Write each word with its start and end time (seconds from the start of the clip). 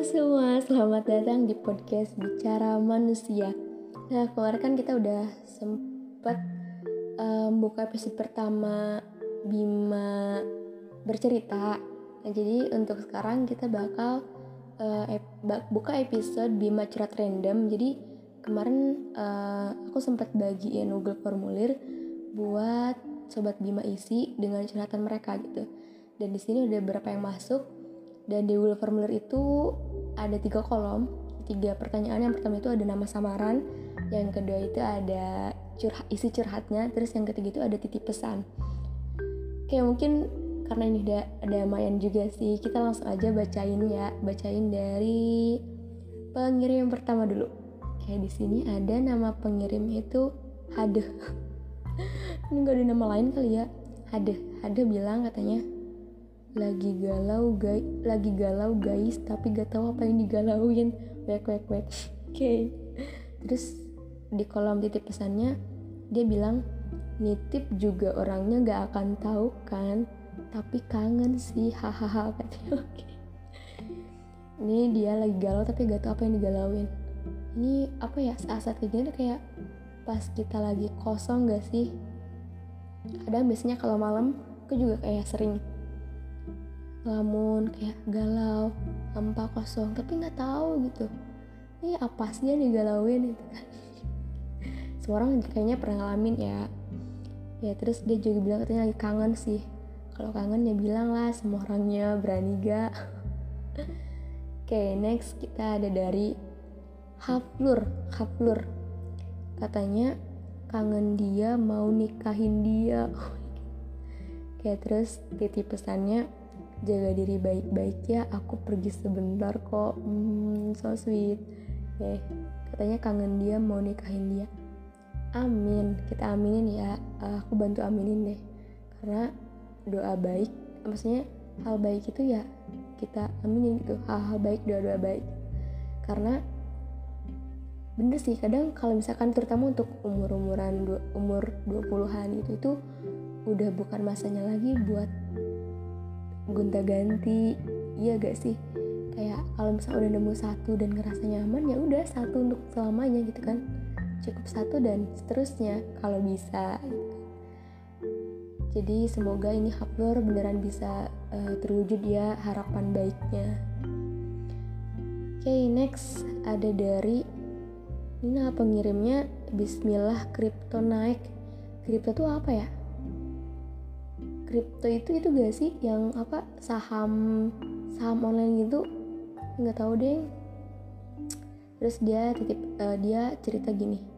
Semua, 0.00 0.56
selamat 0.64 1.04
datang 1.04 1.44
di 1.44 1.52
podcast 1.52 2.16
Bicara 2.16 2.80
Manusia. 2.80 3.52
Nah, 4.08 4.32
kemarin 4.32 4.56
kan 4.56 4.72
kita 4.72 4.96
udah 4.96 5.28
sempet 5.44 6.40
um, 7.20 7.60
buka 7.60 7.84
episode 7.84 8.16
pertama 8.16 9.04
Bima 9.44 10.40
bercerita. 11.04 11.76
Nah, 12.24 12.32
jadi 12.32 12.72
untuk 12.72 12.96
sekarang 13.04 13.44
kita 13.44 13.68
bakal 13.68 14.24
uh, 14.80 15.04
ep 15.04 15.20
buka 15.68 16.00
episode 16.00 16.56
Bima 16.56 16.88
Cerat 16.88 17.12
Random. 17.20 17.68
Jadi 17.68 18.00
kemarin 18.40 19.12
uh, 19.12 19.76
aku 19.92 20.00
sempat 20.00 20.32
bagiin 20.32 20.96
Google 20.96 21.20
Formulir 21.20 21.76
buat 22.32 22.96
sobat 23.28 23.60
Bima 23.60 23.84
isi 23.84 24.32
dengan 24.40 24.64
curhatan 24.64 25.04
mereka 25.04 25.36
gitu. 25.36 25.68
Dan 26.16 26.32
di 26.32 26.40
sini 26.40 26.64
udah 26.64 26.80
beberapa 26.80 27.12
yang 27.12 27.20
masuk 27.20 27.68
dan 28.30 28.46
di 28.46 28.54
Google 28.54 28.78
Formulir 28.78 29.12
itu 29.18 29.74
ada 30.20 30.36
tiga 30.36 30.60
kolom 30.60 31.08
tiga 31.50 31.74
pertanyaan. 31.74 32.30
Yang 32.30 32.32
pertama 32.38 32.54
itu 32.62 32.70
ada 32.70 32.84
nama 32.86 33.04
samaran 33.08 33.66
yang 34.14 34.30
kedua 34.30 34.58
itu 34.70 34.78
ada 34.78 35.50
curhat 35.80 36.06
isi 36.12 36.28
curhatnya 36.30 36.92
terus 36.94 37.10
yang 37.16 37.26
ketiga 37.26 37.58
itu 37.58 37.60
ada 37.64 37.76
titip 37.80 38.06
pesan. 38.06 38.46
Kayak 39.66 39.84
mungkin 39.90 40.30
karena 40.70 40.84
ini 40.86 40.98
udah 41.02 41.22
ada 41.42 41.56
lumayan 41.66 41.98
juga 41.98 42.30
sih 42.30 42.62
kita 42.62 42.78
langsung 42.78 43.10
aja 43.10 43.34
bacain 43.34 43.90
ya 43.90 44.14
bacain 44.22 44.70
dari 44.70 45.58
pengirim 46.30 46.86
yang 46.86 46.90
pertama 46.92 47.26
dulu. 47.26 47.50
Kayak 48.06 48.26
di 48.26 48.30
sini 48.30 48.58
ada 48.70 48.94
nama 49.02 49.34
pengirim 49.34 49.90
itu 49.90 50.30
Hade 50.70 51.02
ini 52.54 52.62
gak 52.62 52.78
ada 52.78 52.84
nama 52.86 53.04
lain 53.16 53.34
kali 53.34 53.58
ya. 53.58 53.66
Hade 54.14 54.38
Hade 54.62 54.86
bilang 54.86 55.26
katanya 55.26 55.79
lagi 56.50 56.98
galau 56.98 57.54
guys 57.54 57.86
lagi 58.02 58.34
galau 58.34 58.74
guys 58.74 59.22
tapi 59.22 59.54
gak 59.54 59.70
tahu 59.70 59.94
apa 59.94 60.02
yang 60.02 60.18
digalauin. 60.18 60.90
Wek 61.30 61.46
wek 61.46 61.64
wek. 61.70 61.86
Oke. 61.86 62.34
Okay. 62.34 62.60
terus 63.40 63.72
di 64.30 64.44
kolom 64.44 64.82
titip 64.82 65.06
pesannya 65.06 65.56
dia 66.10 66.24
bilang 66.26 66.66
nitip 67.22 67.70
juga 67.78 68.14
orangnya 68.18 68.58
gak 68.66 68.80
akan 68.90 69.06
tahu 69.22 69.54
kan? 69.62 70.10
Tapi 70.50 70.82
kangen 70.90 71.38
sih 71.38 71.70
hahaha 71.70 72.32
katanya. 72.38 72.82
Oke. 72.82 72.98
Okay. 72.98 73.08
ini 74.58 74.90
dia 74.90 75.14
lagi 75.14 75.38
galau 75.38 75.62
tapi 75.62 75.86
gak 75.86 76.02
tahu 76.02 76.18
apa 76.18 76.22
yang 76.26 76.34
digalauin. 76.42 76.88
Ini 77.54 77.74
apa 78.02 78.18
ya 78.18 78.34
saat-saat 78.34 78.82
kayak 78.82 78.90
gini 78.90 79.10
kayak 79.14 79.40
pas 80.02 80.26
kita 80.34 80.58
lagi 80.58 80.90
kosong 80.98 81.46
gak 81.46 81.62
sih? 81.70 81.94
Kadang 83.22 83.46
biasanya 83.46 83.78
kalau 83.78 83.94
malam 84.02 84.34
aku 84.66 84.74
juga 84.74 84.98
kayak 84.98 85.30
sering 85.30 85.62
lamun 87.00 87.72
kayak 87.72 87.96
galau 88.12 88.76
hampa 89.16 89.48
kosong 89.56 89.96
tapi 89.96 90.20
nggak 90.20 90.36
tahu 90.36 90.84
gitu. 90.84 91.08
Ini 91.80 91.96
apa 91.96 92.28
sih 92.36 92.52
yang 92.52 92.60
digalauin 92.60 93.32
gitu 93.32 93.44
kan? 93.48 93.66
Semua 95.00 95.16
orang 95.24 95.40
kayaknya 95.40 95.76
pernah 95.80 95.96
ngalamin 96.04 96.36
ya. 96.36 96.60
Ya 97.64 97.72
terus 97.76 98.04
dia 98.04 98.20
juga 98.20 98.40
bilang 98.44 98.60
katanya 98.64 98.84
lagi 98.88 98.96
kangen 99.00 99.32
sih. 99.32 99.60
Kalau 100.12 100.36
kangen 100.36 100.68
ya 100.68 100.76
bilang 100.76 101.16
lah 101.16 101.32
semua 101.32 101.64
orangnya 101.64 102.12
berani 102.20 102.60
gak 102.60 102.92
oke 103.80 104.68
okay, 104.68 104.92
next 104.92 105.40
kita 105.40 105.80
ada 105.80 105.88
dari 105.88 106.36
Haflur 107.24 107.88
Haflur. 108.12 108.68
Katanya 109.56 110.20
kangen 110.68 111.16
dia 111.16 111.56
mau 111.56 111.88
nikahin 111.88 112.60
dia. 112.60 113.08
Kayak 114.60 114.84
terus 114.84 115.24
titip 115.40 115.72
pesannya 115.72 116.28
jaga 116.80 117.12
diri 117.12 117.36
baik-baik 117.36 117.98
ya 118.08 118.24
aku 118.32 118.60
pergi 118.64 118.90
sebentar 118.92 119.56
kok. 119.60 120.00
Hmm, 120.00 120.72
so 120.76 120.92
sweet. 120.96 121.40
Oke 121.96 122.20
katanya 122.70 122.96
kangen 123.02 123.36
dia 123.36 123.60
mau 123.60 123.76
nikahin 123.82 124.26
dia. 124.32 124.46
Amin. 125.36 126.00
Kita 126.08 126.32
aminin 126.32 126.66
ya. 126.72 126.96
Uh, 127.20 127.44
aku 127.44 127.52
bantu 127.54 127.84
aminin 127.84 128.34
deh. 128.34 128.40
Karena 129.00 129.28
doa 129.84 130.16
baik 130.16 130.48
maksudnya 130.88 131.28
hal 131.66 131.76
baik 131.76 132.08
itu 132.08 132.22
ya 132.24 132.42
kita 132.96 133.28
aminin 133.44 133.84
gitu. 133.84 134.00
Hal-hal 134.08 134.40
baik 134.40 134.64
doa-doa 134.64 134.96
baik. 134.96 135.24
Karena 136.08 136.40
bener 138.00 138.16
sih 138.16 138.32
kadang 138.40 138.72
kalau 138.72 138.96
misalkan 138.96 139.36
terutama 139.36 139.76
untuk 139.76 139.84
umur-umuran 140.00 140.88
umur 141.12 141.52
20-an 141.68 142.32
gitu 142.40 142.50
itu 142.56 142.70
udah 143.44 143.68
bukan 143.76 144.00
masanya 144.00 144.40
lagi 144.48 144.72
buat 144.88 145.04
gonta 146.50 146.82
ganti 146.82 147.54
iya 148.00 148.18
gak 148.18 148.36
sih? 148.38 148.58
Kayak 149.14 149.42
kalau 149.54 149.76
misalnya 149.76 149.98
udah 150.00 150.12
nemu 150.16 150.32
satu 150.32 150.70
dan 150.78 150.90
ngerasa 150.96 151.22
nyaman 151.26 151.62
ya 151.68 151.76
udah 151.76 152.02
satu 152.06 152.36
untuk 152.40 152.60
selamanya 152.72 153.20
gitu 153.26 153.40
kan. 153.42 153.58
Cukup 154.20 154.44
satu 154.46 154.76
dan 154.82 155.08
seterusnya 155.16 155.80
kalau 156.04 156.20
bisa 156.20 156.76
jadi 158.70 159.10
semoga 159.10 159.50
ini 159.50 159.74
Haplor 159.74 160.22
beneran 160.22 160.62
bisa 160.62 161.10
uh, 161.34 161.54
terwujud 161.58 162.06
ya 162.06 162.38
harapan 162.46 162.94
baiknya. 162.94 163.58
Oke 165.40 165.48
okay, 165.48 165.62
next 165.66 166.22
ada 166.46 166.70
dari 166.70 167.26
ini 168.20 168.36
nah 168.36 168.52
pengirimnya 168.52 169.26
Bismillah 169.50 170.30
kripto 170.30 170.78
naik. 170.78 171.18
Kripto 171.82 172.14
tuh 172.14 172.28
apa 172.30 172.50
ya 172.54 172.66
kripto 174.50 174.90
itu 174.90 175.22
itu 175.22 175.28
gak 175.30 175.54
sih 175.54 175.70
yang 175.78 176.10
apa 176.18 176.42
saham 176.58 177.46
saham 177.94 178.18
online 178.26 178.66
gitu? 178.66 178.82
Nggak 179.62 179.78
tahu 179.78 179.94
deh. 179.94 180.18
Terus 181.78 181.96
dia 182.02 182.34
titip 182.34 182.58
uh, 182.82 182.98
dia 182.98 183.38
cerita 183.38 183.70
gini 183.70 184.10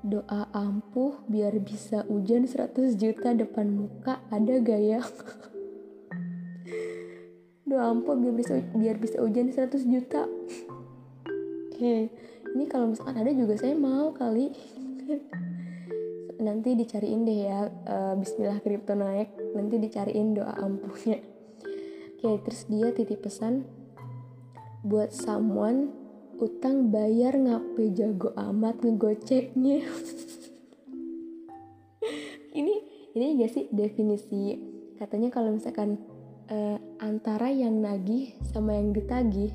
doa 0.00 0.48
ampuh 0.56 1.20
biar 1.28 1.60
bisa 1.60 2.08
hujan 2.08 2.48
100 2.48 2.96
juta 2.96 3.36
depan 3.36 3.68
muka 3.68 4.24
ada 4.32 4.56
gak 4.58 4.80
ya? 4.80 5.00
Doa 7.68 7.92
ampuh 7.92 8.16
biar 8.16 8.34
bisa 8.34 8.54
biar 8.74 8.96
bisa 8.96 9.20
hujan 9.20 9.52
100 9.52 9.76
juta. 9.86 10.24
Oke 11.70 12.10
ini 12.56 12.64
kalau 12.66 12.90
misalkan 12.90 13.20
ada 13.20 13.30
juga 13.30 13.54
saya 13.60 13.76
mau 13.76 14.10
kali 14.10 14.50
nanti 16.40 16.72
dicariin 16.72 17.28
deh 17.28 17.38
ya 17.44 17.68
uh, 17.68 18.14
Bismillah 18.16 18.64
kripto 18.64 18.96
naik 18.96 19.36
nanti 19.52 19.76
dicariin 19.76 20.32
doa 20.34 20.56
ampuhnya. 20.56 21.20
Oke 22.20 22.40
terus 22.48 22.64
dia 22.68 22.92
titip 22.92 23.24
pesan 23.24 23.64
buat 24.80 25.12
someone 25.12 25.92
utang 26.40 26.88
bayar 26.88 27.36
ngape 27.36 27.92
jago 27.92 28.32
amat 28.36 28.80
ngegoceknya. 28.80 29.84
Ini 32.50 32.74
ini 33.14 33.38
gak 33.38 33.52
sih 33.54 33.64
definisi? 33.70 34.58
Katanya 34.98 35.30
kalau 35.30 35.54
misalkan 35.54 36.02
uh, 36.50 36.82
antara 36.98 37.46
yang 37.46 37.78
nagih 37.78 38.34
sama 38.42 38.74
yang 38.74 38.90
ditagih 38.90 39.54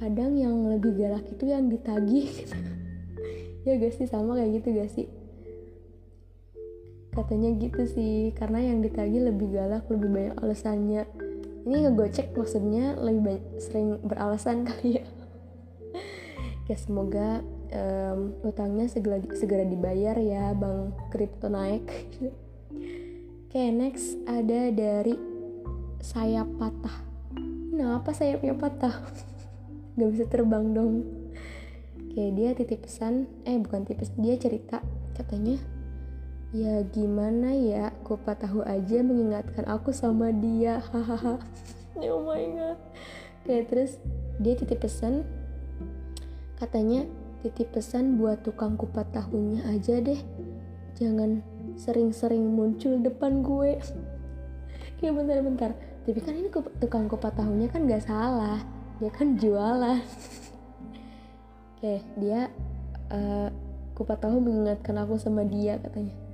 kadang 0.00 0.32
yang 0.40 0.64
lebih 0.72 0.96
galak 0.96 1.28
itu 1.28 1.44
yang 1.50 1.68
ditagih. 1.68 2.30
Ya 3.60 3.76
gak 3.76 3.92
sih 3.92 4.08
sama 4.08 4.40
kayak 4.40 4.56
gitu 4.56 4.72
gak 4.72 4.88
sih 4.88 5.19
katanya 7.14 7.50
gitu 7.58 7.86
sih. 7.86 8.30
Karena 8.34 8.62
yang 8.62 8.82
ditagi 8.82 9.18
lebih 9.18 9.50
galak 9.54 9.86
lebih 9.90 10.08
banyak 10.10 10.36
alasannya. 10.40 11.02
Ini 11.60 11.76
ngegocek 11.86 12.32
maksudnya 12.32 12.96
lebih 12.96 13.22
banyak, 13.22 13.44
sering 13.60 14.00
beralasan 14.00 14.64
kali 14.68 15.02
ya. 15.02 15.06
Ya 16.70 16.76
semoga 16.78 17.42
um, 17.74 18.34
utangnya 18.46 18.86
segera, 18.86 19.18
segera 19.34 19.66
dibayar 19.66 20.14
ya 20.18 20.54
bang 20.54 20.94
kripto 21.10 21.50
naik. 21.50 21.84
Oke 23.50 23.58
okay, 23.58 23.74
next 23.74 24.14
ada 24.30 24.70
dari 24.70 25.18
sayap 25.98 26.46
patah. 26.56 27.02
Nah 27.74 27.98
apa 27.98 28.14
sayapnya 28.14 28.54
patah? 28.54 28.94
Nggak 29.98 30.10
bisa 30.14 30.24
terbang 30.30 30.70
dong. 30.70 30.94
Oke 31.98 32.30
dia 32.34 32.54
titip 32.54 32.86
pesan 32.86 33.26
eh 33.46 33.58
bukan 33.58 33.86
titip 33.86 34.10
dia 34.18 34.34
cerita 34.38 34.82
katanya 35.14 35.58
Ya 36.50 36.82
gimana 36.82 37.54
ya, 37.54 37.94
kupat 38.02 38.42
tahu 38.42 38.66
aja 38.66 39.06
mengingatkan 39.06 39.70
aku 39.70 39.94
sama 39.94 40.34
dia, 40.34 40.82
hahaha. 40.90 41.38
oh 42.10 42.26
my 42.26 42.42
god. 42.58 42.78
Kayak 43.46 43.64
terus 43.70 43.92
dia 44.42 44.58
titip 44.58 44.82
pesan, 44.82 45.22
katanya 46.58 47.06
titip 47.46 47.70
pesan 47.70 48.18
buat 48.18 48.42
tukang 48.42 48.74
kupat 48.74 49.14
tahunya 49.14 49.62
aja 49.70 50.02
deh. 50.02 50.18
Jangan 50.98 51.38
sering-sering 51.78 52.42
muncul 52.42 52.98
depan 52.98 53.46
gue. 53.46 53.78
Kayak 54.98 55.22
bentar-bentar. 55.22 55.70
Tapi 56.02 56.18
kan 56.18 56.34
ini 56.34 56.50
tukang 56.82 57.06
kupat 57.06 57.38
tahunya 57.38 57.70
kan 57.70 57.86
gak 57.86 58.10
salah. 58.10 58.58
Dia 58.98 59.14
kan 59.14 59.38
jualan. 59.38 60.02
Oke, 61.78 62.02
dia 62.18 62.50
uh, 63.14 63.54
kupat 63.94 64.18
tahu 64.18 64.42
mengingatkan 64.42 64.98
aku 64.98 65.14
sama 65.14 65.46
dia 65.46 65.78
katanya 65.78 66.29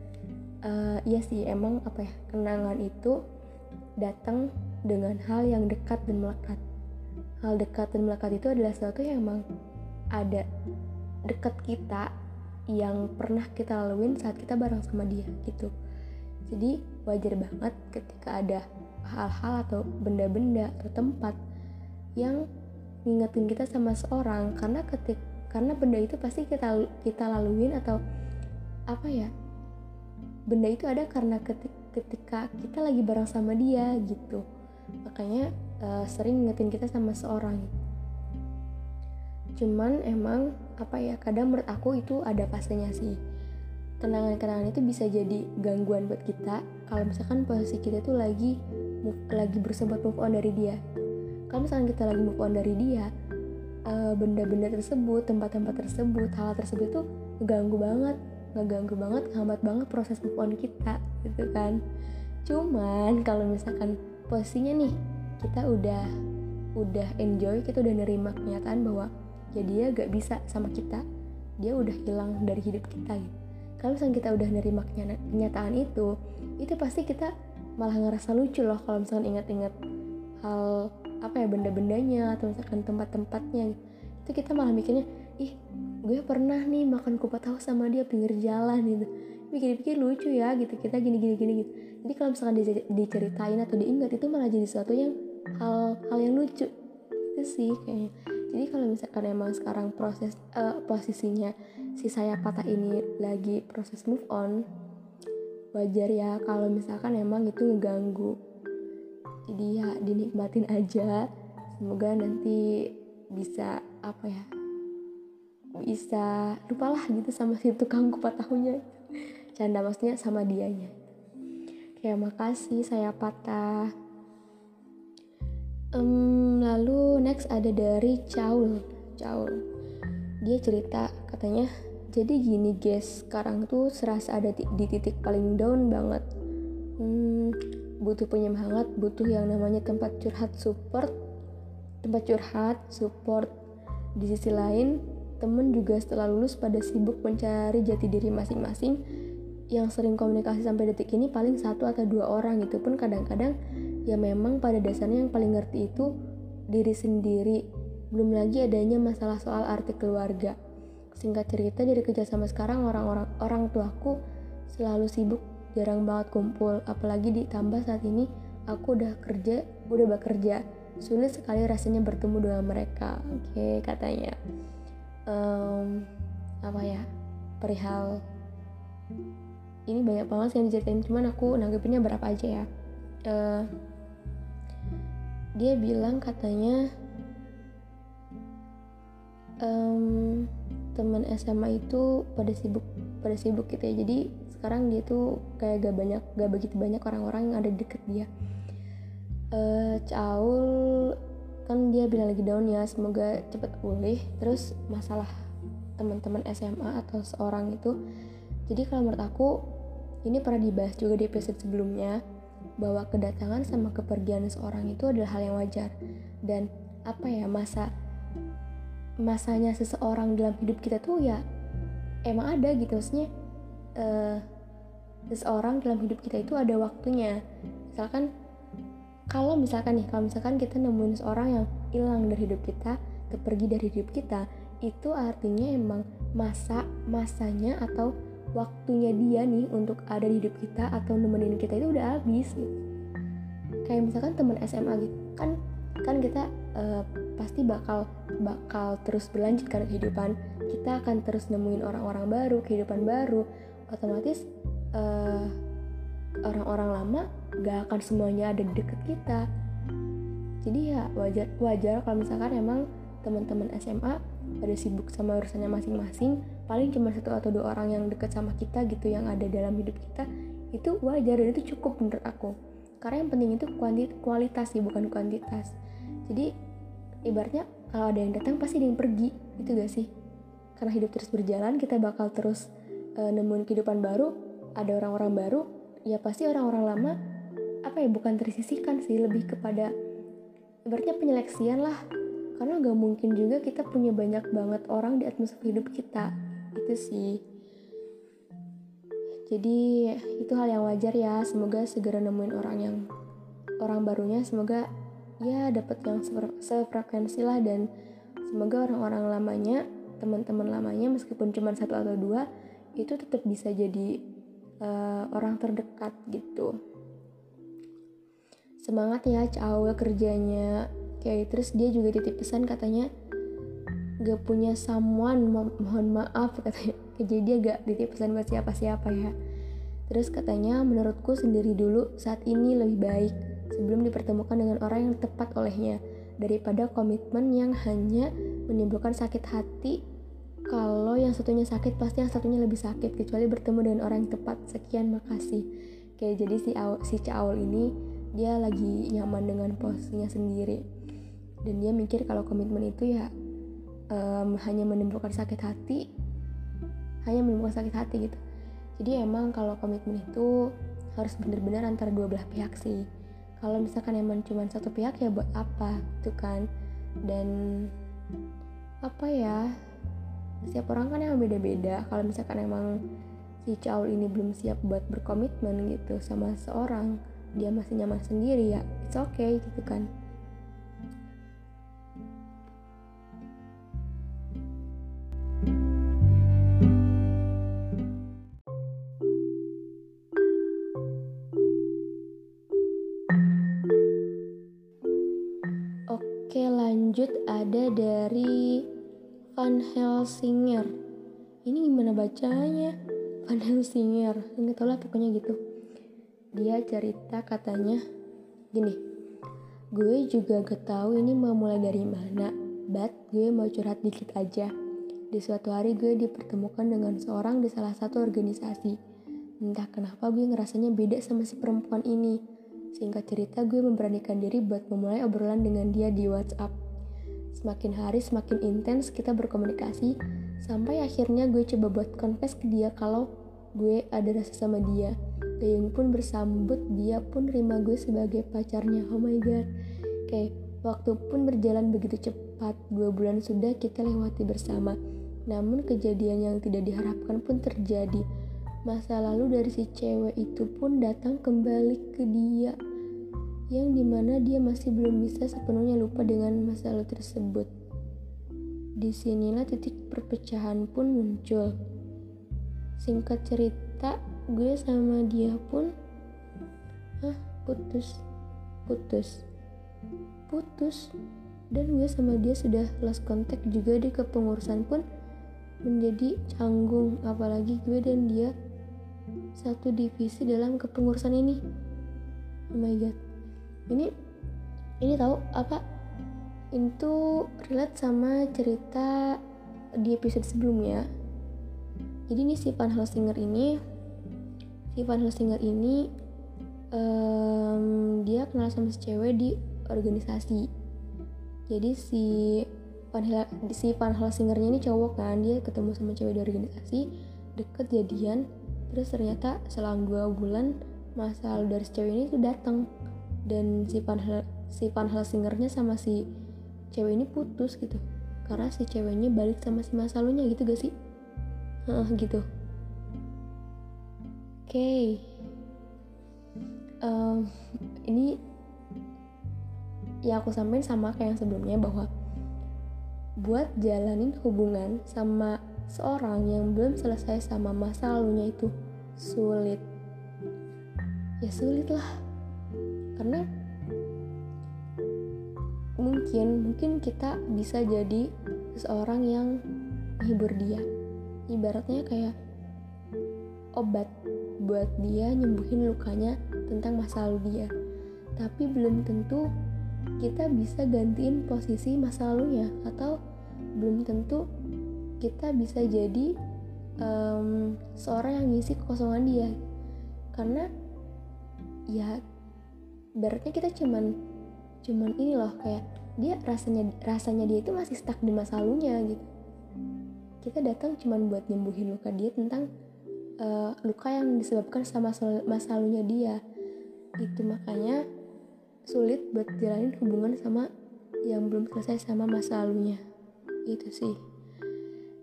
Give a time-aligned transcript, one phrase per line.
[0.62, 3.25] uh, iya sih emang apa ya kenangan itu
[3.97, 4.53] datang
[4.85, 6.58] dengan hal yang dekat dan melekat.
[7.44, 9.41] Hal dekat dan melekat itu adalah sesuatu yang emang
[10.12, 10.47] ada
[11.26, 12.12] dekat kita
[12.70, 15.73] yang pernah kita laluin saat kita bareng sama dia gitu.
[16.53, 18.61] Jadi wajar banget ketika ada
[19.06, 21.35] hal-hal atau benda-benda atau tempat
[22.14, 22.47] yang
[23.02, 24.55] ngingetin kita sama seorang.
[24.55, 25.19] Karena ketik
[25.50, 28.02] karena benda itu pasti kita kita laluin atau
[28.87, 29.31] apa ya
[30.46, 34.46] benda itu ada karena ketik, ketika kita lagi bareng sama dia gitu.
[35.02, 35.50] Makanya
[35.82, 37.58] uh, sering ngingetin kita sama seorang.
[39.58, 43.19] Cuman emang apa ya kadang menurut aku itu ada fasenya sih.
[43.98, 48.60] Kenangan-kenangan itu bisa jadi gangguan buat kita kalau misalkan posisi kita tuh lagi
[49.02, 50.76] move, lagi berusaha buat move on dari dia.
[51.49, 53.08] Kalau misalkan kita lagi move on dari dia
[53.88, 57.04] eh, benda-benda tersebut tempat-tempat tersebut hal, tersebut tuh
[57.40, 58.16] ngeganggu banget
[58.56, 60.97] ngeganggu banget hambat banget proses move on kita
[61.29, 61.85] gitu kan.
[62.49, 64.00] Cuman kalau misalkan
[64.32, 64.93] posisinya nih
[65.44, 66.05] kita udah
[66.76, 69.12] udah enjoy kita udah nerima kenyataan bahwa
[69.53, 71.00] ya dia gak bisa sama kita
[71.56, 73.37] dia udah hilang dari hidup kita gitu.
[73.76, 76.17] Kalau misalnya kita udah nerima kenyataan itu
[76.56, 77.32] itu pasti kita
[77.76, 79.73] malah ngerasa lucu loh kalau misalnya ingat-ingat
[80.41, 80.88] hal
[81.20, 83.76] apa ya benda-bendanya atau misalkan tempat-tempatnya
[84.25, 85.05] itu kita malah mikirnya
[85.37, 85.52] ih
[86.06, 89.06] gue pernah nih makan kupat tahu sama dia pinggir jalan gitu.
[89.50, 91.70] Pikir-pikir lucu ya gitu kita gini gini gini gitu.
[92.06, 92.56] Jadi kalau misalkan
[92.94, 95.19] diceritain atau diingat itu malah jadi sesuatu yang
[95.58, 96.70] hal hal yang lucu.
[97.35, 98.11] Itu sih kayaknya.
[98.55, 101.50] Jadi kalau misalkan emang sekarang proses uh, posisinya
[101.99, 104.62] si saya patah ini lagi proses move on
[105.75, 108.38] wajar ya kalau misalkan emang itu ngeganggu.
[109.50, 111.26] Jadi ya dinikmatin aja.
[111.76, 112.94] Semoga nanti
[113.26, 114.65] bisa apa ya
[115.84, 118.81] bisa lupalah gitu sama si tukang kupat tahunya.
[119.56, 120.88] Canda maksudnya sama dianya.
[122.00, 123.93] Kayak makasih saya patah.
[125.96, 128.82] Um, lalu next ada dari Caul
[129.17, 129.76] Caul
[130.44, 131.70] dia cerita katanya
[132.12, 136.25] jadi gini guys sekarang tuh serasa ada di, di titik paling down banget.
[136.96, 137.52] Hmm,
[138.00, 141.12] butuh penyemangat butuh yang namanya tempat curhat support
[142.00, 143.52] tempat curhat support.
[144.17, 144.96] Di sisi lain
[145.37, 149.00] temen juga setelah lulus pada sibuk mencari jati diri masing-masing.
[149.67, 153.59] Yang sering komunikasi sampai detik ini paling satu atau dua orang itu pun kadang-kadang
[154.06, 156.15] ya memang pada dasarnya yang paling ngerti itu
[156.71, 157.59] diri sendiri.
[158.15, 160.55] Belum lagi adanya masalah soal arti keluarga.
[161.19, 164.23] Singkat cerita dari kerjasama sekarang orang-orang orang tuaku
[164.71, 165.43] selalu sibuk
[165.75, 166.79] jarang banget kumpul.
[166.87, 168.31] Apalagi ditambah saat ini
[168.71, 170.62] aku udah kerja udah bekerja.
[171.03, 174.33] Sulit sekali rasanya bertemu dengan mereka oke okay, katanya
[175.26, 176.06] um,
[176.62, 177.02] apa ya
[177.61, 178.19] perihal
[179.87, 182.64] ini banyak banget yang diceritain cuman aku nanggepinnya berapa aja ya.
[183.26, 183.62] Uh,
[185.56, 186.90] dia bilang katanya
[189.62, 190.44] um,
[190.99, 192.82] teman SMA itu pada sibuk
[193.23, 193.94] pada sibuk gitu ya.
[194.02, 194.19] Jadi
[194.58, 198.26] sekarang dia tuh kayak gak banyak gak begitu banyak orang-orang yang ada deket dia.
[199.55, 201.14] Uh, Caul
[201.66, 204.22] kan dia bilang lagi down ya semoga cepet pulih.
[204.38, 205.28] Terus masalah
[205.98, 207.98] teman-teman SMA atau seorang itu
[208.66, 209.48] jadi kalau menurut aku
[210.26, 212.18] ini pernah dibahas juga di episode sebelumnya
[212.76, 215.90] bahwa kedatangan sama kepergian seseorang itu adalah hal yang wajar.
[216.42, 216.66] Dan
[217.06, 217.94] apa ya masa
[219.16, 221.38] masanya seseorang dalam hidup kita tuh ya
[222.26, 222.99] emang ada gitu.
[222.99, 223.30] Maksudnya
[223.94, 224.42] uh,
[225.30, 227.38] seseorang dalam hidup kita itu ada waktunya.
[227.94, 228.35] Misalkan
[229.26, 232.99] kalau misalkan nih kalau misalkan kita nemuin seseorang yang hilang dari hidup kita
[233.42, 234.47] pergi dari hidup kita
[234.85, 236.06] itu artinya emang
[236.37, 238.14] masa masanya atau
[238.54, 242.76] waktunya dia nih untuk ada di hidup kita atau nemenin kita itu udah habis gitu.
[243.88, 245.50] Kayak misalkan teman SMA gitu kan
[246.04, 247.02] kan kita uh,
[247.40, 248.04] pasti bakal
[248.45, 250.38] bakal terus berlanjut karena kehidupan.
[250.71, 253.42] Kita akan terus nemuin orang-orang baru kehidupan baru.
[253.90, 254.45] Otomatis
[254.95, 255.47] uh,
[256.45, 257.23] orang-orang lama
[257.62, 259.47] gak akan semuanya ada di deket kita.
[260.67, 262.81] Jadi ya wajar wajar kalau misalkan emang
[263.23, 264.19] teman-teman SMA
[264.62, 268.87] pada sibuk sama urusannya masing-masing paling cuma satu atau dua orang yang deket sama kita
[268.87, 270.26] gitu yang ada dalam hidup kita
[270.75, 272.55] itu wajar dan itu cukup menurut aku.
[272.99, 273.67] Karena yang penting itu
[274.23, 275.71] kualitas sih bukan kuantitas.
[276.26, 276.50] Jadi
[277.23, 279.31] ibaratnya kalau ada yang datang pasti ada yang pergi
[279.62, 280.07] itu gak sih?
[280.75, 282.67] Karena hidup terus berjalan kita bakal terus
[283.15, 284.35] uh, nemuin kehidupan baru
[284.76, 285.61] ada orang-orang baru
[286.07, 287.12] ya pasti orang-orang lama
[287.87, 289.95] apa ya bukan tersisihkan sih lebih kepada
[290.83, 291.95] ibaratnya penyeleksian lah.
[292.57, 296.33] Karena gak mungkin juga kita punya banyak banget orang di atmosfer hidup kita.
[296.75, 297.33] Itu sih.
[299.47, 300.11] Jadi
[300.43, 301.45] itu hal yang wajar ya.
[301.47, 302.97] Semoga segera nemuin orang yang
[303.78, 304.40] orang barunya.
[304.43, 304.88] Semoga
[305.45, 306.25] ya dapat yang
[306.59, 307.61] sefrekuensi lah.
[307.61, 307.87] Dan
[308.50, 309.78] semoga orang-orang lamanya
[310.16, 312.49] teman-teman lamanya meskipun cuma satu atau dua
[312.97, 314.16] itu tetap bisa jadi
[314.81, 316.96] uh, orang terdekat gitu
[318.87, 320.87] semangat ya cawe kerjanya.
[321.19, 323.11] Kayak terus dia juga titip pesan katanya
[324.23, 326.95] gak punya someone mo mohon maaf katanya.
[327.19, 329.35] Jadi dia gak titip pesan buat siapa-siapa ya.
[330.07, 333.35] Terus katanya menurutku sendiri dulu saat ini lebih baik
[333.75, 335.99] sebelum dipertemukan dengan orang yang tepat olehnya
[336.38, 338.31] daripada komitmen yang hanya
[338.71, 340.07] menimbulkan sakit hati.
[340.62, 344.62] Kalau yang satunya sakit pasti yang satunya lebih sakit kecuali bertemu dengan orang yang tepat.
[344.71, 345.66] Sekian makasih.
[346.19, 346.71] Kayak jadi si
[347.02, 350.85] si Caul ini dia lagi nyaman dengan posisinya sendiri.
[351.64, 353.26] Dan dia mikir kalau komitmen itu ya
[354.12, 356.14] um, hanya menimbulkan sakit hati
[357.26, 358.38] hanya menimbulkan sakit hati gitu.
[359.02, 360.71] Jadi emang kalau komitmen itu
[361.19, 363.05] harus benar-benar antara dua belah pihak sih.
[363.61, 366.71] Kalau misalkan emang cuma satu pihak ya buat apa gitu kan?
[367.26, 367.49] Dan
[369.02, 369.69] apa ya
[370.64, 372.07] setiap orang kan yang beda-beda.
[372.09, 373.02] Kalau misalkan emang
[373.66, 377.19] si Caul ini belum siap buat berkomitmen gitu sama seorang
[377.56, 380.04] dia masih nyaman sendiri ya it's okay gitu kan
[397.16, 398.84] lanjut ada dari
[399.56, 400.84] Van Helsinger.
[401.64, 402.92] Ini gimana bacanya?
[403.48, 404.36] Van Helsinger.
[404.60, 405.65] Nggak tau lah pokoknya gitu.
[406.56, 408.00] Dia cerita katanya
[408.72, 408.96] gini.
[409.92, 412.48] Gue juga gak tahu ini mau mulai dari mana.
[412.88, 414.72] But gue mau curhat dikit aja.
[415.28, 418.96] Di suatu hari gue dipertemukan dengan seorang di salah satu organisasi.
[419.60, 422.40] Entah kenapa gue ngerasanya beda sama si perempuan ini.
[422.96, 426.86] Singkat cerita gue memberanikan diri buat memulai obrolan dengan dia di WhatsApp
[427.56, 430.20] Semakin hari semakin intens kita berkomunikasi
[430.60, 433.32] sampai akhirnya gue coba buat confess ke dia kalau
[433.72, 435.16] gue ada rasa sama dia.
[435.56, 439.08] Gayung pun bersambut, dia pun terima gue sebagai pacarnya.
[439.08, 439.66] Oh my god.
[440.28, 440.52] Kayak
[440.84, 442.76] waktu pun berjalan begitu cepat.
[442.92, 444.92] Dua bulan sudah kita lewati bersama.
[445.48, 448.20] Namun kejadian yang tidak diharapkan pun terjadi.
[448.84, 452.76] Masa lalu dari si cewek itu pun datang kembali ke dia
[453.66, 457.66] yang di mana dia masih belum bisa sepenuhnya lupa dengan masa lalu tersebut.
[458.96, 461.75] Di sinilah titik perpecahan pun muncul.
[463.02, 465.91] Singkat cerita, gue sama dia pun,
[467.23, 467.37] ah
[467.67, 468.21] putus,
[468.87, 469.43] putus,
[470.50, 471.11] putus.
[471.67, 475.03] Dan gue sama dia sudah lost contact juga di kepengurusan pun
[475.83, 478.55] menjadi canggung apalagi gue dan dia
[479.59, 481.59] satu divisi dalam kepengurusan ini.
[482.71, 483.26] Oh my god
[483.91, 484.11] ini
[484.99, 485.79] ini tahu apa
[486.75, 489.38] itu relate sama cerita
[489.95, 491.07] di episode sebelumnya
[492.26, 493.79] jadi ini si Van Helsinger ini
[494.97, 496.09] si Van Helsinger ini
[496.88, 499.53] um, dia kenal sama si cewek di
[499.93, 500.73] organisasi.
[501.69, 502.25] Jadi si
[503.12, 503.29] Van
[503.76, 507.00] si Van Helsingernya ini cowok kan dia ketemu sama cewek di organisasi
[507.61, 508.49] deket jadian
[508.93, 510.73] terus ternyata selang dua bulan
[511.12, 512.76] masa dari si cewek ini tuh datang
[513.45, 516.25] dan si Van Hel si Van Helsingernya sama si
[516.97, 518.00] cewek ini putus gitu
[518.49, 520.93] karena si ceweknya balik sama si masa lalunya gitu gak sih?
[521.85, 522.41] Heeh, gitu
[524.66, 525.23] okay.
[526.99, 527.46] um,
[528.02, 528.35] ini
[530.26, 532.04] ya aku sampaikan sama kayak yang sebelumnya bahwa
[533.37, 538.73] buat jalanin hubungan sama seorang yang belum selesai sama masa lalunya itu
[539.14, 539.78] sulit.
[541.44, 542.08] Ya sulit lah
[543.20, 543.44] karena
[546.00, 548.32] mungkin mungkin kita bisa jadi
[548.75, 549.46] seseorang yang
[550.16, 550.80] menghibur dia.
[551.46, 552.35] Ibaratnya kayak
[553.76, 554.08] obat
[554.66, 556.35] buat dia nyembuhin lukanya
[556.66, 557.68] tentang masa lalu dia.
[558.37, 559.49] Tapi belum tentu
[560.18, 563.18] kita bisa gantiin posisi masa lalunya atau
[563.78, 564.46] belum tentu
[565.18, 566.37] kita bisa jadi
[567.00, 569.49] um, seorang yang ngisi kekosongan dia.
[570.35, 570.68] Karena
[571.87, 572.20] ya
[573.16, 574.12] ibaratnya kita cuman
[574.85, 575.82] cuman ini loh kayak
[576.16, 579.25] dia rasanya rasanya dia itu masih stuck di masa lalunya gitu.
[580.46, 582.70] Kita datang cuman buat nyembuhin luka dia tentang
[583.40, 585.12] uh, luka yang disebabkan sama
[585.45, 586.37] masa lalunya dia.
[587.16, 588.05] Itu makanya
[588.87, 590.69] sulit buat jalanin hubungan sama
[591.25, 593.00] yang belum selesai sama masa lalunya.
[593.66, 594.14] Itu sih.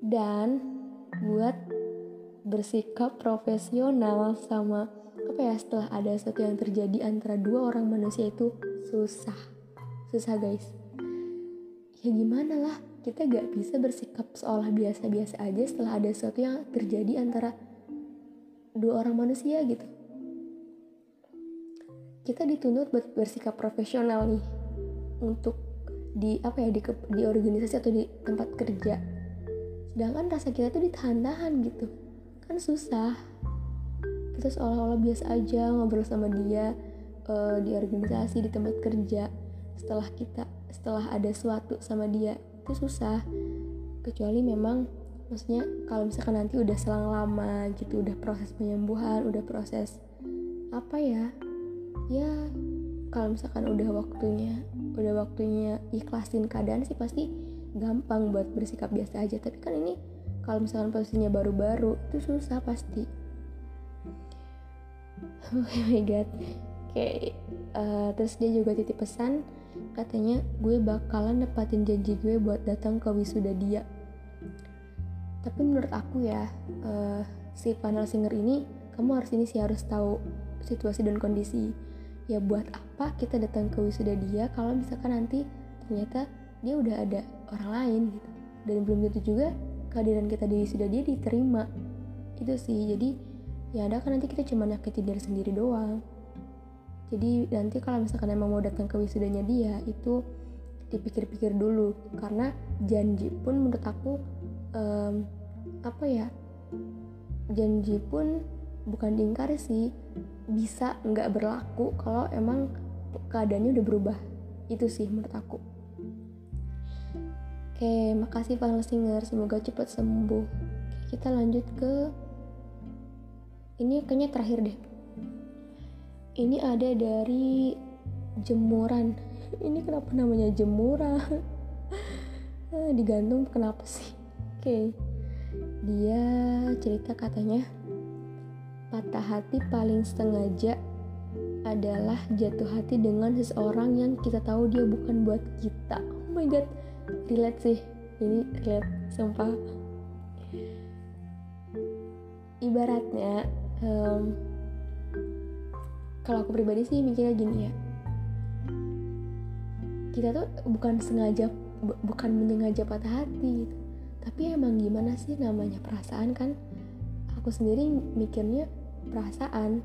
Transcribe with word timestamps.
Dan 0.03 0.59
buat 1.23 1.55
bersikap 2.43 3.21
profesional 3.21 4.35
sama 4.35 4.91
apa 5.23 5.39
ya 5.39 5.55
setelah 5.55 5.87
ada 5.89 6.11
sesuatu 6.19 6.43
yang 6.43 6.59
terjadi 6.59 7.07
antara 7.07 7.39
dua 7.39 7.71
orang 7.71 7.87
manusia 7.87 8.27
itu 8.27 8.51
susah. 8.91 9.37
Susah 10.11 10.35
guys. 10.37 10.67
Ya 12.03 12.11
gimana 12.11 12.59
lah 12.59 12.77
kita 13.03 13.27
gak 13.27 13.55
bisa 13.55 13.79
bersikap 13.79 14.27
seolah 14.35 14.71
biasa-biasa 14.71 15.39
aja 15.39 15.63
setelah 15.63 15.99
ada 15.99 16.11
sesuatu 16.11 16.39
yang 16.43 16.67
terjadi 16.71 17.19
antara 17.19 17.55
dua 18.83 18.99
orang 18.99 19.15
manusia 19.15 19.63
gitu. 19.63 19.87
Kita 22.27 22.43
dituntut 22.43 22.91
bersikap 23.15 23.55
profesional 23.55 24.27
nih 24.27 24.43
untuk 25.23 25.55
di 26.13 26.37
apa 26.43 26.61
ya 26.61 26.69
di, 26.69 26.83
di 27.15 27.23
organisasi 27.23 27.73
atau 27.79 27.91
di 27.91 28.03
tempat 28.27 28.53
kerja. 28.59 28.99
Sedangkan 29.95 30.27
rasa 30.27 30.51
kita 30.51 30.67
tuh 30.75 30.83
ditahan-tahan 30.83 31.63
gitu. 31.63 31.87
Kan 32.43 32.59
susah. 32.59 33.15
Kita 34.35 34.49
seolah-olah 34.51 34.99
biasa 34.99 35.31
aja 35.31 35.71
ngobrol 35.71 36.03
sama 36.03 36.27
dia 36.27 36.75
uh, 37.31 37.57
di 37.63 37.71
organisasi 37.73 38.43
di 38.43 38.49
tempat 38.51 38.83
kerja. 38.83 39.31
Setelah 39.79 40.07
kita 40.11 40.43
setelah 40.73 41.05
ada 41.13 41.29
sesuatu 41.31 41.79
sama 41.79 42.09
dia 42.11 42.35
itu 42.35 42.73
susah. 42.75 43.23
Kecuali 44.03 44.43
memang 44.43 45.02
maksudnya 45.31 45.63
kalau 45.87 46.09
misalkan 46.09 46.35
nanti 46.35 46.55
udah 46.59 46.77
selang 46.77 47.07
lama 47.11 47.69
gitu 47.77 48.03
udah 48.03 48.15
proses 48.19 48.51
penyembuhan 48.55 49.23
udah 49.27 49.43
proses 49.45 50.01
apa 50.73 50.97
ya 50.97 51.29
ya 52.09 52.31
kalau 53.13 53.37
misalkan 53.37 53.69
udah 53.69 53.89
waktunya 53.93 54.65
udah 54.97 55.13
waktunya 55.25 55.77
ikhlasin 55.93 56.49
keadaan 56.49 56.85
sih 56.85 56.97
pasti 56.97 57.29
gampang 57.73 58.29
buat 58.29 58.49
bersikap 58.53 58.93
biasa 58.93 59.25
aja. 59.25 59.41
Tapi 59.41 59.57
kan 59.57 59.73
ini 59.73 59.97
kalau 60.45 60.63
misalkan 60.63 60.93
posisinya 60.93 61.29
baru-baru 61.33 61.97
itu 62.09 62.17
susah 62.21 62.61
pasti. 62.61 63.03
Oh 65.53 65.59
my 65.59 66.01
god. 66.07 66.27
Kayak 66.95 67.35
uh, 67.75 68.09
terus 68.15 68.39
dia 68.39 68.49
juga 68.49 68.73
titip 68.73 68.97
pesan 68.97 69.43
katanya 69.93 70.41
gue 70.61 70.77
bakalan 70.77 71.45
nepatin 71.45 71.83
janji 71.83 72.17
gue 72.17 72.37
buat 72.37 72.61
datang 72.65 73.01
ke 73.01 73.09
wisuda 73.09 73.53
dia 73.57 73.81
tapi 75.43 75.59
menurut 75.59 75.91
aku 75.91 76.23
ya 76.23 76.47
uh, 76.87 77.21
si 77.51 77.75
panel 77.75 78.07
singer 78.07 78.31
ini 78.31 78.63
kamu 78.95 79.19
harus 79.19 79.29
ini 79.35 79.43
sih 79.43 79.59
harus 79.59 79.83
tahu 79.83 80.17
situasi 80.63 81.03
dan 81.03 81.19
kondisi. 81.19 81.75
Ya 82.31 82.39
buat 82.39 82.63
apa 82.71 83.11
kita 83.19 83.35
datang 83.35 83.67
ke 83.67 83.83
wisuda 83.83 84.15
dia 84.15 84.47
kalau 84.55 84.79
misalkan 84.79 85.11
nanti 85.11 85.43
ternyata 85.85 86.23
dia 86.63 86.79
udah 86.79 86.95
ada 87.03 87.21
orang 87.51 87.69
lain 87.69 88.01
gitu. 88.15 88.29
Dan 88.63 88.75
belum 88.87 88.99
tentu 89.11 89.19
juga 89.35 89.51
kehadiran 89.91 90.31
kita 90.31 90.47
di 90.47 90.63
wisuda 90.63 90.87
dia 90.87 91.03
diterima. 91.03 91.67
Itu 92.39 92.55
sih 92.55 92.95
jadi 92.95 93.09
ya 93.75 93.91
ada 93.91 93.99
kan 93.99 94.15
nanti 94.15 94.31
kita 94.31 94.47
cuma 94.47 94.63
nyakitin 94.63 95.03
diri 95.03 95.21
sendiri 95.21 95.51
doang. 95.51 95.99
Jadi 97.11 97.51
nanti 97.51 97.77
kalau 97.83 98.01
misalkan 98.01 98.31
emang 98.31 98.49
mau 98.49 98.63
datang 98.63 98.87
ke 98.89 98.95
wisudanya 98.97 99.43
dia 99.43 99.83
itu 99.83 100.23
dipikir-pikir 100.89 101.53
dulu. 101.53 101.91
Karena 102.15 102.55
janji 102.87 103.27
pun 103.29 103.59
menurut 103.59 103.83
aku 103.83 104.17
um, 104.73 105.23
apa 105.85 106.05
ya 106.05 106.27
janji 107.53 107.99
pun 107.99 108.43
bukan 108.83 109.15
diingkari 109.15 109.55
sih. 109.55 109.93
Bisa 110.49 110.99
nggak 111.01 111.31
berlaku 111.31 111.95
kalau 111.95 112.27
emang 112.33 112.67
keadaannya 113.31 113.79
udah 113.79 113.85
berubah. 113.85 114.17
Itu 114.67 114.89
sih 114.89 115.07
menurut 115.07 115.33
aku. 115.33 115.57
Oke 117.73 118.15
makasih 118.17 118.59
panel 118.59 118.83
singer. 118.83 119.23
Semoga 119.23 119.61
cepat 119.61 119.87
sembuh. 119.89 120.45
Kita 121.09 121.29
lanjut 121.29 121.65
ke 121.77 121.93
ini 123.81 124.03
kayaknya 124.05 124.29
terakhir 124.29 124.59
deh. 124.65 124.77
Ini 126.33 126.57
ada 126.65 126.89
dari 126.97 127.77
jemuran. 128.41 129.13
Ini 129.67 129.85
kenapa 129.85 130.09
namanya 130.17 130.49
jemuran 130.49 131.21
eh, 132.73 132.91
digantung 132.97 133.45
kenapa 133.45 133.85
sih? 133.85 134.22
oke 134.22 134.22
okay. 134.63 134.95
dia 135.83 136.23
cerita 136.79 137.11
katanya 137.11 137.67
patah 138.95 139.19
hati 139.19 139.59
paling 139.67 140.07
sengaja 140.07 140.79
adalah 141.67 142.15
jatuh 142.39 142.71
hati 142.71 142.95
dengan 142.95 143.35
seseorang 143.35 143.99
yang 143.99 144.15
kita 144.23 144.39
tahu 144.39 144.71
dia 144.71 144.87
bukan 144.87 145.27
buat 145.27 145.43
kita 145.59 145.99
oh 145.99 146.31
my 146.31 146.47
god 146.47 146.63
relate 147.27 147.59
sih 147.59 147.77
ini 148.23 148.47
relate 148.63 148.87
sumpah 149.11 149.51
ibaratnya 152.63 153.43
um, 153.83 154.31
kalau 156.23 156.39
aku 156.47 156.55
pribadi 156.55 156.87
sih 156.87 157.03
mikirnya 157.03 157.35
gini 157.35 157.57
ya 157.67 157.71
kita 160.15 160.31
tuh 160.31 160.47
bukan 160.71 161.03
sengaja 161.03 161.51
bu 161.83 161.99
bukan 162.07 162.31
menyengaja 162.31 162.87
patah 162.87 163.27
hati 163.27 163.67
gitu. 163.67 163.82
Tapi 164.23 164.55
emang 164.55 164.79
gimana 164.79 165.19
sih 165.19 165.35
namanya 165.35 165.83
perasaan 165.83 166.31
kan? 166.31 166.55
Aku 167.43 167.51
sendiri 167.51 167.91
mikirnya 168.15 168.71
perasaan 169.11 169.83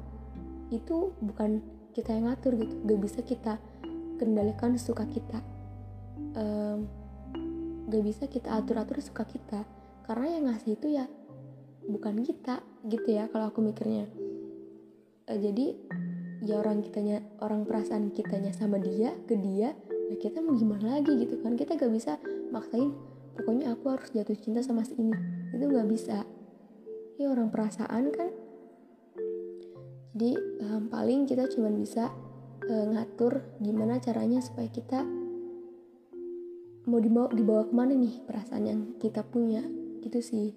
itu 0.70 1.10
bukan 1.18 1.58
kita 1.90 2.14
yang 2.14 2.30
ngatur 2.30 2.54
gitu. 2.54 2.74
Gak 2.86 3.00
bisa 3.02 3.20
kita 3.26 3.54
kendalikan 4.22 4.78
suka 4.78 5.02
kita. 5.10 5.42
Um, 6.38 6.86
gak 7.90 8.02
bisa 8.06 8.30
kita 8.30 8.54
atur-atur 8.62 9.02
suka 9.02 9.26
kita. 9.26 9.66
Karena 10.06 10.38
yang 10.38 10.44
ngasih 10.46 10.78
itu 10.78 10.86
ya 10.94 11.10
bukan 11.90 12.22
kita 12.22 12.62
gitu 12.86 13.08
ya 13.10 13.26
kalau 13.26 13.50
aku 13.50 13.58
mikirnya. 13.58 14.06
Uh, 15.26 15.34
jadi 15.34 15.74
ya 16.46 16.62
orang 16.62 16.86
kitanya 16.86 17.26
orang 17.42 17.66
perasaan 17.66 18.14
kitanya 18.14 18.54
sama 18.54 18.78
dia 18.78 19.10
ke 19.26 19.34
dia 19.34 19.74
ya 20.08 20.16
kita 20.22 20.38
mau 20.38 20.54
gimana 20.54 21.02
lagi 21.02 21.10
gitu 21.26 21.42
kan? 21.42 21.58
Kita 21.58 21.74
gak 21.74 21.90
bisa 21.90 22.22
maksain 22.54 22.94
pokoknya 23.38 23.70
aku 23.78 23.94
harus 23.94 24.10
jatuh 24.10 24.34
cinta 24.34 24.60
sama 24.66 24.82
si 24.82 24.98
ini. 24.98 25.14
Itu 25.54 25.70
gak 25.70 25.86
bisa. 25.86 26.26
Ya 27.14 27.30
orang 27.30 27.54
perasaan 27.54 28.10
kan. 28.10 28.28
Jadi 30.18 30.34
um, 30.66 30.90
paling 30.90 31.30
kita 31.30 31.46
cuma 31.54 31.70
bisa 31.70 32.10
uh, 32.66 32.86
ngatur 32.90 33.46
gimana 33.62 34.02
caranya 34.02 34.42
supaya 34.42 34.66
kita 34.66 35.06
mau 36.88 36.98
dibawa 36.98 37.30
dibawa 37.30 37.62
ke 37.68 37.74
mana 37.76 37.94
nih 37.94 38.26
perasaan 38.26 38.64
yang 38.66 38.80
kita 38.98 39.22
punya. 39.22 39.62
Gitu 40.02 40.18
sih. 40.18 40.48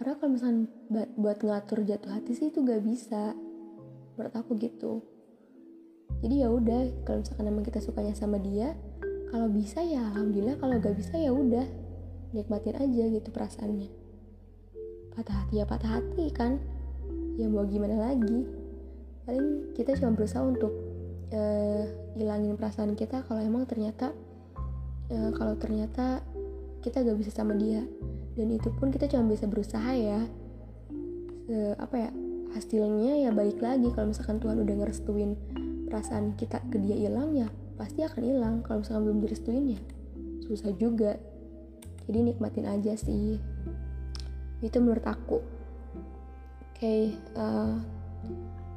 Karena 0.00 0.16
kalau 0.16 0.30
misalnya 0.32 0.70
buat 1.18 1.44
ngatur 1.44 1.84
jatuh 1.84 2.16
hati 2.16 2.32
sih 2.32 2.48
itu 2.48 2.64
gak 2.64 2.80
bisa. 2.80 3.36
Menurut 4.16 4.34
aku 4.34 4.56
gitu. 4.56 5.04
Jadi 6.18 6.42
ya 6.42 6.48
udah 6.50 7.04
kalau 7.04 7.22
misalkan 7.22 7.46
emang 7.46 7.62
kita 7.62 7.78
sukanya 7.78 8.16
sama 8.16 8.40
dia 8.40 8.74
kalau 9.28 9.48
bisa 9.52 9.84
ya 9.84 10.08
alhamdulillah. 10.12 10.56
Kalau 10.56 10.74
gak 10.80 10.96
bisa 10.96 11.14
ya 11.20 11.30
udah 11.32 11.64
nikmatin 12.32 12.76
aja 12.76 13.04
gitu 13.08 13.28
perasaannya. 13.28 13.90
Patah 15.12 15.34
hati 15.44 15.54
ya 15.60 15.64
patah 15.68 16.00
hati 16.00 16.26
kan. 16.32 16.60
Ya 17.36 17.46
mau 17.46 17.64
gimana 17.68 18.00
lagi? 18.12 18.48
Paling 19.28 19.76
kita 19.76 19.94
cuma 20.00 20.16
berusaha 20.16 20.40
untuk 20.40 20.72
uh, 21.30 21.84
hilangin 22.16 22.56
perasaan 22.56 22.96
kita 22.96 23.22
kalau 23.28 23.44
emang 23.44 23.68
ternyata 23.68 24.16
uh, 25.12 25.30
kalau 25.36 25.54
ternyata 25.60 26.24
kita 26.80 27.04
gak 27.04 27.18
bisa 27.20 27.30
sama 27.30 27.52
dia. 27.54 27.84
Dan 28.38 28.54
itu 28.54 28.70
pun 28.72 28.88
kita 28.88 29.10
cuma 29.10 29.28
bisa 29.28 29.44
berusaha 29.44 29.92
ya. 29.92 30.24
Uh, 31.48 31.72
apa 31.80 32.08
ya 32.08 32.10
hasilnya 32.56 33.28
ya 33.28 33.30
baik 33.30 33.60
lagi. 33.60 33.92
Kalau 33.92 34.08
misalkan 34.08 34.40
Tuhan 34.40 34.56
udah 34.64 34.74
ngerestuin 34.84 35.30
perasaan 35.88 36.36
kita 36.36 36.60
ke 36.68 36.76
dia 36.80 36.96
hilang 36.96 37.32
ya 37.32 37.48
pasti 37.78 38.02
akan 38.02 38.22
hilang 38.26 38.54
kalau 38.66 38.82
misalkan 38.82 39.06
belum 39.06 39.18
direstuin 39.22 39.78
ya. 39.78 39.80
Susah 40.42 40.74
juga. 40.74 41.14
Jadi 42.10 42.18
nikmatin 42.34 42.66
aja 42.66 42.98
sih. 42.98 43.38
Itu 44.58 44.82
menurut 44.82 45.06
aku. 45.06 45.38
Oke 45.38 46.82
okay, 46.82 47.02
uh, 47.38 47.78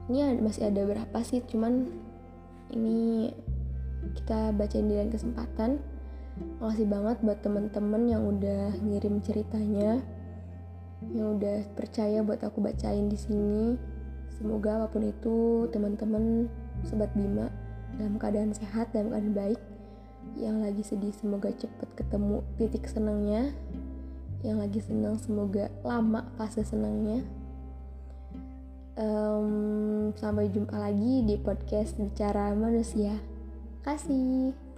eh, 0.10 0.14
ini 0.14 0.38
masih 0.42 0.70
ada 0.70 0.86
berapa 0.86 1.18
sih? 1.26 1.42
Cuman 1.50 1.90
ini 2.70 3.34
kita 4.14 4.54
bacain 4.54 4.86
di 4.86 4.94
lain 4.94 5.10
kesempatan. 5.10 5.82
Makasih 6.62 6.88
banget 6.90 7.18
buat 7.26 7.40
temen-temen 7.42 8.04
yang 8.08 8.24
udah 8.26 8.78
ngirim 8.82 9.20
ceritanya 9.22 10.02
yang 11.10 11.42
udah 11.42 11.66
percaya 11.74 12.22
buat 12.22 12.42
aku 12.46 12.62
bacain 12.62 13.10
di 13.10 13.18
sini. 13.18 13.74
Semoga 14.38 14.82
apa 14.82 14.88
pun 14.94 15.06
itu 15.06 15.70
teman-teman 15.70 16.50
sobat 16.86 17.14
Bima 17.14 17.50
dalam 18.00 18.16
keadaan 18.20 18.52
sehat 18.56 18.92
dalam 18.96 19.12
keadaan 19.12 19.36
baik. 19.36 19.62
Yang 20.38 20.58
lagi 20.64 20.84
sedih 20.86 21.14
semoga 21.18 21.50
cepet 21.52 21.90
ketemu 21.98 22.46
titik 22.56 22.88
senangnya. 22.88 23.52
Yang 24.42 24.58
lagi 24.58 24.80
senang 24.82 25.16
semoga 25.20 25.68
lama 25.84 26.30
fase 26.40 26.64
senangnya. 26.64 27.26
Um, 28.96 30.12
sampai 30.20 30.52
jumpa 30.52 30.76
lagi 30.78 31.26
di 31.26 31.36
podcast 31.42 31.98
bicara 31.98 32.54
manusia. 32.54 33.18
Kasih. 33.82 34.71